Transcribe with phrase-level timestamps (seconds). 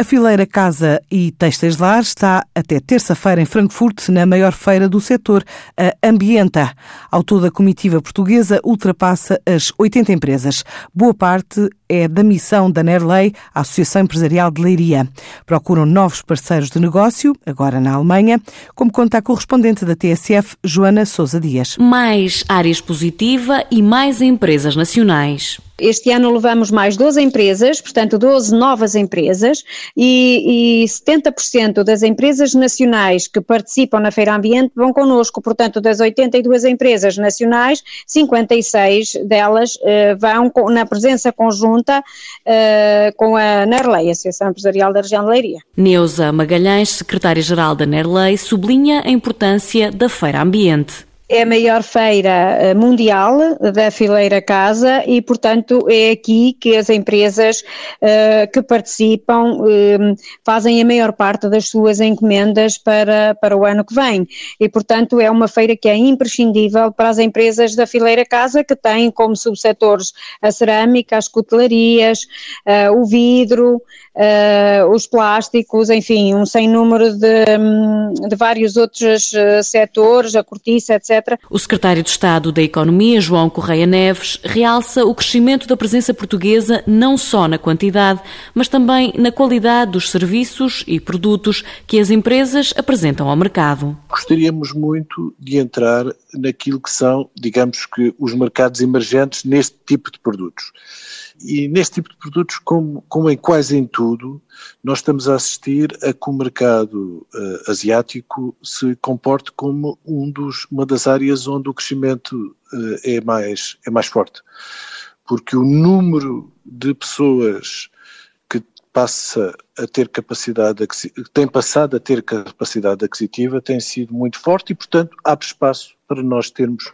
[0.00, 4.98] A fileira Casa e Textas Lar está até terça-feira em Frankfurt, na maior feira do
[4.98, 5.44] setor,
[5.76, 6.72] a Ambienta.
[7.10, 10.64] Ao todo, a comitiva portuguesa ultrapassa as 80 empresas.
[10.94, 15.06] Boa parte é da missão da Nerley, a Associação Empresarial de Leiria.
[15.44, 18.40] Procuram novos parceiros de negócio, agora na Alemanha,
[18.74, 21.76] como conta a correspondente da TSF, Joana Sousa Dias.
[21.76, 25.60] Mais área expositiva e mais empresas nacionais.
[25.80, 29.64] Este ano levamos mais 12 empresas, portanto 12 novas empresas
[29.96, 36.00] e, e 70% das empresas nacionais que participam na Feira Ambiente vão connosco, portanto das
[36.00, 44.10] 82 empresas nacionais, 56 delas uh, vão com, na presença conjunta uh, com a NERLEI,
[44.10, 45.58] Associação Empresarial da Região de Leiria.
[45.76, 52.58] Neuza Magalhães, secretária-geral da NERLEI, sublinha a importância da Feira Ambiente é a maior feira
[52.58, 53.38] eh, mundial
[53.72, 57.60] da fileira casa e, portanto, é aqui que as empresas
[58.02, 63.84] uh, que participam uh, fazem a maior parte das suas encomendas para, para o ano
[63.84, 64.26] que vem.
[64.58, 68.74] E, portanto, é uma feira que é imprescindível para as empresas da fileira casa que
[68.74, 72.26] têm como subsetores a cerâmica, as cutelarias,
[72.66, 73.80] uh, o vidro,
[74.92, 77.44] os plásticos, enfim, um sem número de,
[78.28, 79.30] de vários outros
[79.62, 85.14] setores, a cortiça, etc o secretário de Estado da Economia, João Correia Neves, realça o
[85.14, 88.20] crescimento da presença portuguesa não só na quantidade,
[88.54, 93.96] mas também na qualidade dos serviços e produtos que as empresas apresentam ao mercado.
[94.08, 96.04] Gostaríamos muito de entrar
[96.34, 100.72] naquilo que são, digamos que, os mercados emergentes neste tipo de produtos.
[101.42, 104.42] E neste tipo de produtos, como, como em quase em tudo,
[104.84, 110.66] nós estamos a assistir a que o mercado uh, asiático se comporte como um dos,
[110.70, 114.40] uma das áreas onde o crescimento uh, é, mais, é mais forte.
[115.26, 117.88] Porque o número de pessoas
[118.48, 118.62] que
[118.92, 120.86] passa a ter capacidade,
[121.32, 126.22] tem passado a ter capacidade aquisitiva tem sido muito forte e, portanto, abre espaço para
[126.22, 126.92] nós termos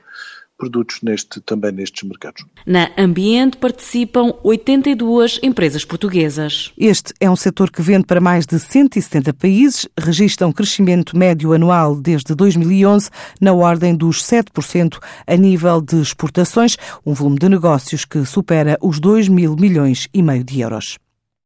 [0.56, 2.44] produtos neste, também nestes mercados.
[2.66, 6.72] Na Ambiente participam 82 empresas portuguesas.
[6.76, 11.52] Este é um setor que vende para mais de 170 países, registra um crescimento médio
[11.52, 18.04] anual desde 2011 na ordem dos 7% a nível de exportações, um volume de negócios
[18.04, 20.98] que supera os 2 mil milhões e meio de euros.